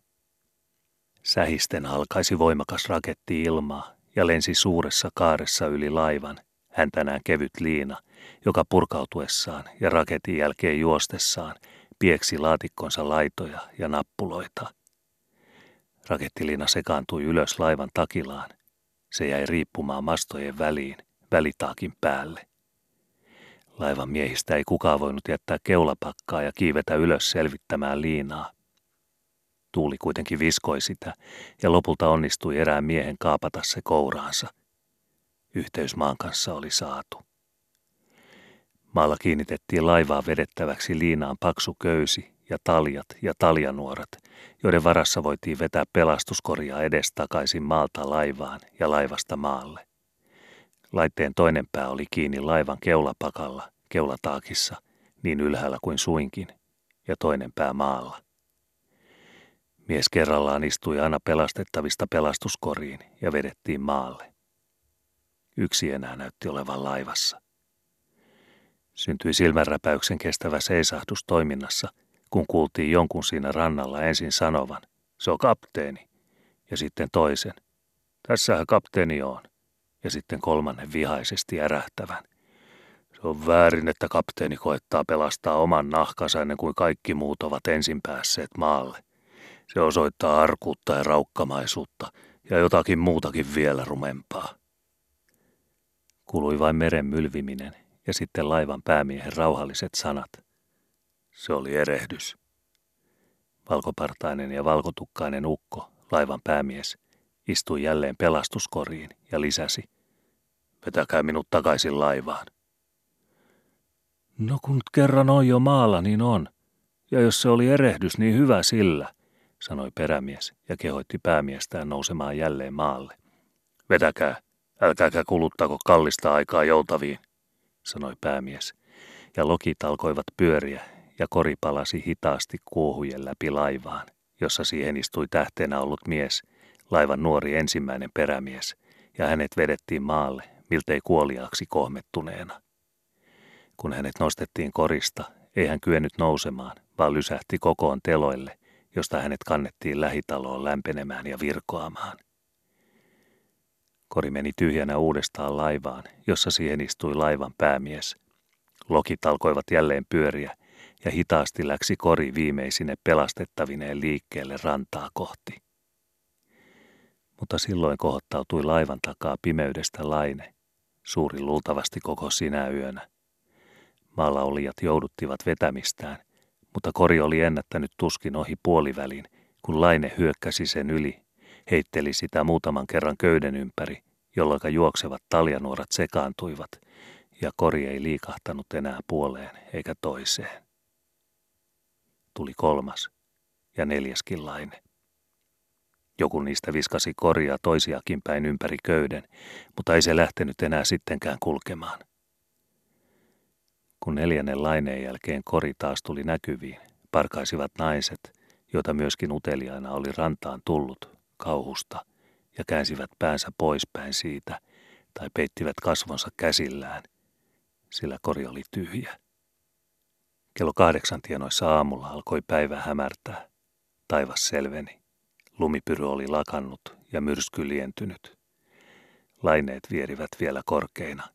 Sähisten 1.23 1.87
alkaisi 1.87 2.39
voimakas 2.39 2.89
raketti 2.89 3.43
ilmaa 3.43 3.93
ja 4.17 4.27
lensi 4.27 4.55
suuressa 4.55 5.09
kaaressa 5.15 5.67
yli 5.67 5.91
laivan, 5.91 6.39
häntänään 6.73 7.21
kevyt 7.25 7.61
liina– 7.61 7.97
joka 8.45 8.65
purkautuessaan 8.69 9.65
ja 9.81 9.91
raketin 9.91 10.37
jälkeen 10.37 10.81
juostessaan 10.81 11.57
pieksi 11.99 12.39
laatikkonsa 12.39 13.09
laitoja 13.09 13.61
ja 13.79 13.89
nappuloita. 13.89 14.75
Rakettilina 16.09 16.67
sekaantui 16.67 17.23
ylös 17.23 17.59
laivan 17.59 17.89
takilaan. 17.95 18.51
Se 19.13 19.29
jäi 19.29 19.47
riippumaan 19.47 20.05
mastojen 20.05 20.59
väliin, 20.59 20.97
välitaakin 21.33 21.93
päälle. 22.01 22.47
Laivan 23.79 24.11
miehistä 24.11 24.57
ei 24.57 24.63
kukaan 24.67 25.01
voinut 25.01 25.23
jättää 25.29 25.57
keulapakkaa 25.65 26.43
ja 26.43 26.53
kiivetä 26.53 26.95
ylös 26.95 27.31
selvittämään 27.31 28.03
liinaa. 28.03 28.53
Tuuli 29.73 29.99
kuitenkin 29.99 30.39
viskoi 30.39 30.81
sitä 30.81 31.15
ja 31.63 31.73
lopulta 31.73 32.09
onnistui 32.09 32.59
erään 32.59 32.85
miehen 32.85 33.17
kaapata 33.19 33.61
se 33.65 33.81
kouraansa. 33.85 34.47
Yhteys 35.55 35.97
maan 35.97 36.17
kanssa 36.19 36.55
oli 36.55 36.71
saatu. 36.71 37.30
Maalla 38.93 39.17
kiinnitettiin 39.21 39.87
laivaa 39.87 40.23
vedettäväksi 40.27 40.99
liinaan 40.99 41.37
paksu 41.41 41.77
köysi 41.83 42.33
ja 42.49 42.57
taljat 42.65 43.07
ja 43.23 43.33
taljanuorat, 43.39 44.09
joiden 44.63 44.85
varassa 44.85 45.23
voitiin 45.23 45.59
vetää 45.59 45.85
pelastuskoria 45.93 46.83
edestakaisin 46.83 47.63
maalta 47.63 48.11
laivaan 48.11 48.61
ja 48.81 48.91
laivasta 48.91 49.37
maalle. 49.37 49.87
Laitteen 50.93 51.33
toinen 51.37 51.67
pää 51.73 51.89
oli 51.89 52.05
kiinni 52.11 52.41
laivan 52.41 52.79
keulapakalla, 52.81 53.69
keulataakissa, 53.89 54.77
niin 55.23 55.41
ylhäällä 55.41 55.79
kuin 55.83 55.99
suinkin, 55.99 56.49
ja 57.09 57.15
toinen 57.19 57.53
pää 57.55 57.73
maalla. 57.73 58.23
Mies 59.89 60.09
kerrallaan 60.09 60.65
istui 60.65 61.01
aina 61.01 61.19
pelastettavista 61.25 62.07
pelastuskoriin 62.11 62.99
ja 63.21 63.33
vedettiin 63.33 63.81
maalle. 63.81 64.33
Yksi 65.57 65.91
enää 65.91 66.17
näytti 66.17 66.49
olevan 66.49 66.85
laivassa. 66.85 67.41
Syntyi 69.01 69.35
silmänräpäyksen 69.35 70.19
kestävä 70.19 70.61
seisahdus 70.61 71.25
toiminnassa, 71.27 71.89
kun 72.31 72.45
kuultiin 72.49 72.91
jonkun 72.91 73.25
siinä 73.25 73.53
rannalla 73.53 74.03
ensin 74.03 74.33
sanovan, 74.33 74.83
se 75.19 75.31
on 75.31 75.39
kapteeni, 75.39 76.09
ja 76.71 76.77
sitten 76.77 77.09
toisen, 77.13 77.53
tässähän 78.29 78.67
kapteeni 78.67 79.23
on, 79.23 79.43
ja 80.05 80.11
sitten 80.11 80.41
kolmannen 80.41 80.93
vihaisesti 80.93 81.61
ärähtävän. 81.61 82.25
Se 83.15 83.21
on 83.23 83.47
väärin, 83.47 83.89
että 83.89 84.07
kapteeni 84.11 84.57
koettaa 84.57 85.05
pelastaa 85.09 85.57
oman 85.57 85.91
nahkansa 85.91 86.43
ennen 86.43 86.57
kuin 86.57 86.75
kaikki 86.75 87.15
muut 87.15 87.43
ovat 87.43 87.67
ensin 87.67 88.01
päässeet 88.03 88.51
maalle. 88.59 88.99
Se 89.75 89.81
osoittaa 89.81 90.43
arkuutta 90.43 90.95
ja 90.95 91.03
raukkamaisuutta 91.03 92.13
ja 92.51 92.59
jotakin 92.59 92.99
muutakin 92.99 93.55
vielä 93.55 93.85
rumempaa. 93.85 94.55
Kului 96.25 96.59
vain 96.59 96.77
meren 96.77 97.07
mylviminen 97.07 97.90
ja 98.07 98.15
sitten 98.15 98.49
laivan 98.49 98.83
päämiehen 98.83 99.33
rauhalliset 99.37 99.95
sanat. 99.97 100.31
Se 101.33 101.53
oli 101.53 101.77
erehdys. 101.77 102.37
Valkopartainen 103.71 104.53
ja 104.53 104.65
valkotukkainen 104.65 105.47
ukko, 105.47 105.91
laivan 106.13 106.41
päämies, 106.45 106.99
istui 107.49 107.83
jälleen 107.83 108.17
pelastuskoriin 108.17 109.11
ja 109.33 109.41
lisäsi. 109.41 109.85
Vetäkää 110.87 111.23
minut 111.23 111.47
takaisin 111.51 111.99
laivaan. 111.99 112.47
No 114.39 114.59
kun 114.63 114.81
kerran 114.93 115.31
on 115.31 115.49
jo 115.49 115.59
maalla, 115.59 116.03
niin 116.03 116.23
on. 116.23 116.49
Ja 117.11 117.21
jos 117.21 117.43
se 117.43 117.49
oli 117.49 117.69
erehdys, 117.69 118.19
niin 118.19 118.39
hyvä 118.39 118.63
sillä, 118.63 119.15
sanoi 119.63 119.91
perämies 119.95 120.53
ja 120.69 120.77
kehoitti 120.77 121.19
päämiestään 121.19 121.89
nousemaan 121.89 122.37
jälleen 122.37 122.75
maalle. 122.75 123.17
Vetäkää, 123.91 124.41
älkääkä 124.81 125.23
kuluttako 125.27 125.77
kallista 125.85 126.35
aikaa 126.35 126.65
joutaviin 126.65 127.19
sanoi 127.83 128.15
päämies, 128.21 128.75
ja 129.37 129.49
lokit 129.49 129.85
alkoivat 129.85 130.25
pyöriä 130.37 130.85
ja 131.19 131.27
kori 131.31 131.55
palasi 131.61 132.05
hitaasti 132.07 132.59
kuohujen 132.65 133.25
läpi 133.25 133.51
laivaan, 133.51 134.07
jossa 134.41 134.65
siihen 134.65 134.97
istui 134.97 135.27
tähteenä 135.31 135.81
ollut 135.81 136.09
mies, 136.09 136.43
laivan 136.91 137.23
nuori 137.23 137.57
ensimmäinen 137.57 138.11
perämies, 138.15 138.77
ja 139.19 139.27
hänet 139.27 139.51
vedettiin 139.57 140.03
maalle, 140.03 140.43
miltei 140.71 141.01
kuoliaaksi 141.05 141.65
kohmettuneena. 141.69 142.61
Kun 143.77 143.93
hänet 143.93 144.13
nostettiin 144.21 144.73
korista, 144.73 145.25
ei 145.57 145.67
hän 145.67 145.81
kyennyt 145.81 146.13
nousemaan, 146.19 146.77
vaan 146.99 147.15
lysähti 147.15 147.59
kokoon 147.59 147.99
teloille, 148.03 148.59
josta 148.97 149.21
hänet 149.21 149.45
kannettiin 149.47 150.01
lähitaloon 150.01 150.65
lämpenemään 150.65 151.27
ja 151.27 151.41
virkoamaan. 151.41 152.19
Kori 154.13 154.31
meni 154.31 154.51
tyhjänä 154.57 154.99
uudestaan 154.99 155.57
laivaan, 155.57 156.05
jossa 156.27 156.51
siihen 156.51 156.81
istui 156.81 157.15
laivan 157.15 157.55
päämies. 157.59 158.17
Lokit 158.89 159.27
alkoivat 159.27 159.65
jälleen 159.71 160.05
pyöriä, 160.09 160.57
ja 161.05 161.11
hitaasti 161.11 161.69
läksi 161.69 161.97
kori 161.97 162.35
viimeisine 162.35 162.95
pelastettavineen 163.05 164.01
liikkeelle 164.01 164.57
rantaa 164.65 165.09
kohti. 165.13 165.63
Mutta 167.41 167.59
silloin 167.59 167.99
kohottautui 167.99 168.63
laivan 168.63 168.99
takaa 169.03 169.37
pimeydestä 169.43 170.11
laine, 170.11 170.55
suuri 171.03 171.41
luultavasti 171.41 172.01
koko 172.01 172.31
sinä 172.31 172.69
yönä. 172.69 173.09
Maalla 174.17 174.43
olijat 174.43 174.77
jouduttivat 174.83 175.47
vetämistään, 175.47 176.19
mutta 176.75 176.91
kori 176.95 177.21
oli 177.21 177.41
ennättänyt 177.41 177.91
tuskin 177.99 178.37
ohi 178.37 178.55
puolivälin, 178.63 179.25
kun 179.63 179.81
laine 179.81 180.13
hyökkäsi 180.19 180.67
sen 180.67 180.91
yli, 180.91 181.23
heitteli 181.71 182.13
sitä 182.13 182.45
muutaman 182.45 182.87
kerran 182.87 183.17
köyden 183.19 183.57
ympäri, 183.57 184.03
jolloin 184.37 184.61
juoksevat 184.71 185.23
taljanuorat 185.29 185.93
sekaantuivat, 185.93 186.71
ja 187.43 187.51
kori 187.57 187.87
ei 187.87 188.03
liikahtanut 188.03 188.67
enää 188.75 189.01
puoleen 189.07 189.51
eikä 189.73 189.95
toiseen. 190.01 190.63
Tuli 192.35 192.53
kolmas 192.57 193.11
ja 193.77 193.87
neljäskin 193.87 194.47
laine. 194.47 194.83
Joku 196.19 196.41
niistä 196.41 196.73
viskasi 196.73 197.13
koria 197.17 197.57
toisiakin 197.63 198.21
päin 198.25 198.47
ympäri 198.47 198.77
köyden, 198.85 199.23
mutta 199.77 199.95
ei 199.95 200.03
se 200.03 200.17
lähtenyt 200.17 200.63
enää 200.63 200.85
sittenkään 200.85 201.39
kulkemaan. 201.41 201.99
Kun 204.01 204.15
neljännen 204.15 204.63
laineen 204.63 205.03
jälkeen 205.03 205.43
kori 205.45 205.73
taas 205.79 206.03
tuli 206.03 206.25
näkyviin, 206.25 206.79
parkaisivat 207.13 207.73
naiset, 207.79 208.33
joita 208.73 208.95
myöskin 208.95 209.33
uteliaina 209.33 209.93
oli 209.93 210.09
rantaan 210.17 210.61
tullut, 210.65 211.20
kauhusta, 211.41 212.05
ja 212.59 212.65
käänsivät 212.67 213.11
päänsä 213.19 213.49
poispäin 213.59 214.15
siitä, 214.15 214.61
tai 215.15 215.29
peittivät 215.35 215.77
kasvonsa 215.83 216.29
käsillään, 216.37 217.03
sillä 217.91 218.19
kori 218.23 218.47
oli 218.47 218.63
tyhjä. 218.71 219.19
Kello 220.55 220.73
kahdeksan 220.73 221.23
tienoissa 221.23 221.77
aamulla 221.77 222.09
alkoi 222.09 222.41
päivä 222.47 222.81
hämärtää. 222.81 223.49
Taivas 224.09 224.49
selveni. 224.49 225.01
Lumipyry 225.59 226.11
oli 226.13 226.27
lakannut 226.27 226.81
ja 227.13 227.21
myrsky 227.21 227.69
lientynyt. 227.69 228.39
Laineet 229.43 229.83
vierivät 229.91 230.29
vielä 230.41 230.63
korkeina. 230.67 231.29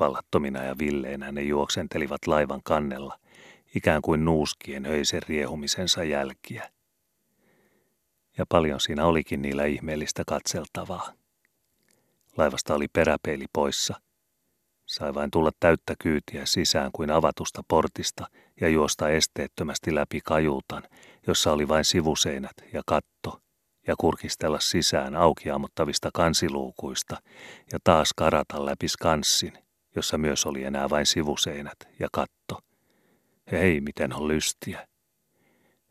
Vallattomina 0.00 0.62
ja 0.62 0.78
villeinä 0.78 1.32
ne 1.32 1.42
juoksentelivat 1.42 2.26
laivan 2.26 2.60
kannella, 2.64 3.18
ikään 3.74 4.02
kuin 4.02 4.24
nuuskien 4.24 4.86
höisen 4.86 5.22
riehumisensa 5.28 6.04
jälkiä. 6.04 6.70
Ja 8.38 8.44
paljon 8.48 8.80
siinä 8.80 9.06
olikin 9.06 9.42
niillä 9.42 9.64
ihmeellistä 9.64 10.22
katseltavaa. 10.26 11.12
Laivasta 12.36 12.74
oli 12.74 12.88
peräpeili 12.88 13.46
poissa– 13.52 13.94
Sai 14.90 15.14
vain 15.14 15.30
tulla 15.30 15.50
täyttä 15.60 15.94
kyytiä 15.98 16.46
sisään 16.46 16.90
kuin 16.92 17.10
avatusta 17.10 17.62
portista 17.68 18.26
ja 18.60 18.68
juosta 18.68 19.08
esteettömästi 19.08 19.94
läpi 19.94 20.20
kajuutan, 20.24 20.82
jossa 21.26 21.52
oli 21.52 21.68
vain 21.68 21.84
sivuseinät 21.84 22.52
ja 22.72 22.82
katto, 22.86 23.40
ja 23.86 23.94
kurkistella 23.98 24.60
sisään 24.60 25.16
aukiamottavista 25.16 26.10
kansiluukuista 26.14 27.16
ja 27.72 27.78
taas 27.84 28.12
karata 28.16 28.66
läpi 28.66 28.88
skanssin, 28.88 29.52
jossa 29.96 30.18
myös 30.18 30.46
oli 30.46 30.64
enää 30.64 30.90
vain 30.90 31.06
sivuseinät 31.06 31.78
ja 31.98 32.08
katto. 32.12 32.58
Hei, 33.52 33.80
miten 33.80 34.14
on 34.14 34.28
lystiä. 34.28 34.88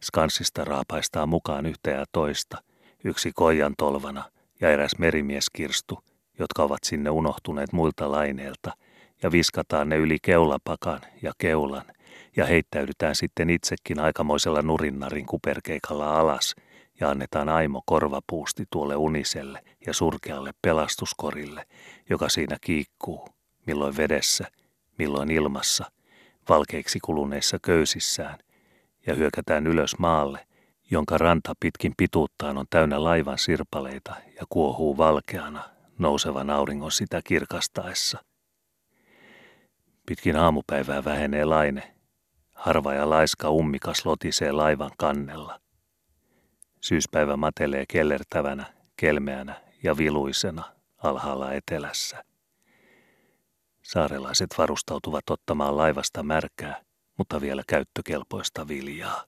Skanssista 0.04 0.66
raapaistaa 0.66 1.26
mukaan 1.26 1.66
yhtä 1.66 1.90
ja 1.90 2.06
toista, 2.12 2.58
yksi 3.04 3.32
koijan 3.36 3.74
tolvana 3.78 4.32
ja 4.62 4.70
eräs 4.70 4.92
merimieskirstu, 4.98 6.04
jotka 6.40 6.64
ovat 6.64 6.80
sinne 6.86 7.10
unohtuneet 7.10 7.74
muilta 7.74 8.12
laineilta– 8.12 8.74
ja 9.24 9.32
viskataan 9.32 9.90
ne 9.90 9.98
yli 9.98 10.18
keulapakan 10.22 11.02
ja 11.22 11.32
keulan 11.38 11.86
ja 12.38 12.46
heittäydytään 12.46 13.16
sitten 13.16 13.50
itsekin 13.50 14.00
aikamoisella 14.00 14.62
nurinnarin 14.62 15.26
kuperkeikalla 15.26 16.20
alas 16.20 16.56
ja 17.00 17.10
annetaan 17.10 17.50
aimo 17.50 17.82
korvapuusti 17.86 18.66
tuolle 18.70 18.96
uniselle 18.96 19.62
ja 19.86 19.94
surkealle 19.94 20.52
pelastuskorille, 20.62 21.66
joka 22.10 22.30
siinä 22.30 22.58
kiikkuu, 22.62 23.30
milloin 23.68 23.98
vedessä, 23.98 24.48
milloin 24.98 25.32
ilmassa, 25.32 25.92
valkeiksi 26.50 27.00
kuluneissa 27.00 27.58
köysissään, 27.62 28.40
ja 29.10 29.16
hyökätään 29.16 29.68
ylös 29.68 29.98
maalle, 29.98 30.48
jonka 30.92 31.18
ranta 31.18 31.54
pitkin 31.60 31.94
pituuttaan 31.98 32.58
on 32.58 32.66
täynnä 32.70 33.04
laivan 33.04 33.38
sirpaleita 33.38 34.16
ja 34.40 34.46
kuohuu 34.50 34.98
valkeana 34.98 35.64
nousevan 35.98 36.50
auringon 36.50 36.92
sitä 36.92 37.22
kirkastaessa. 37.24 38.24
Pitkin 40.06 40.36
aamupäivää 40.36 41.06
vähenee 41.06 41.46
laine. 41.46 41.96
Harva 42.54 42.94
ja 42.94 43.10
laiska 43.10 43.50
ummikas 43.50 44.06
lotisee 44.06 44.52
laivan 44.52 44.92
kannella. 44.98 45.60
Syyspäivä 46.82 47.38
matelee 47.38 47.86
kellertävänä, 47.88 48.66
kelmeänä 48.96 49.62
ja 49.84 49.98
viluisena 49.98 50.64
alhaalla 50.98 51.54
etelässä. 51.54 52.24
Saarelaiset 53.82 54.50
varustautuvat 54.58 55.30
ottamaan 55.30 55.78
laivasta 55.78 56.24
märkää, 56.24 56.82
mutta 57.20 57.42
vielä 57.42 57.64
käyttökelpoista 57.68 58.68
viljaa. 58.68 59.24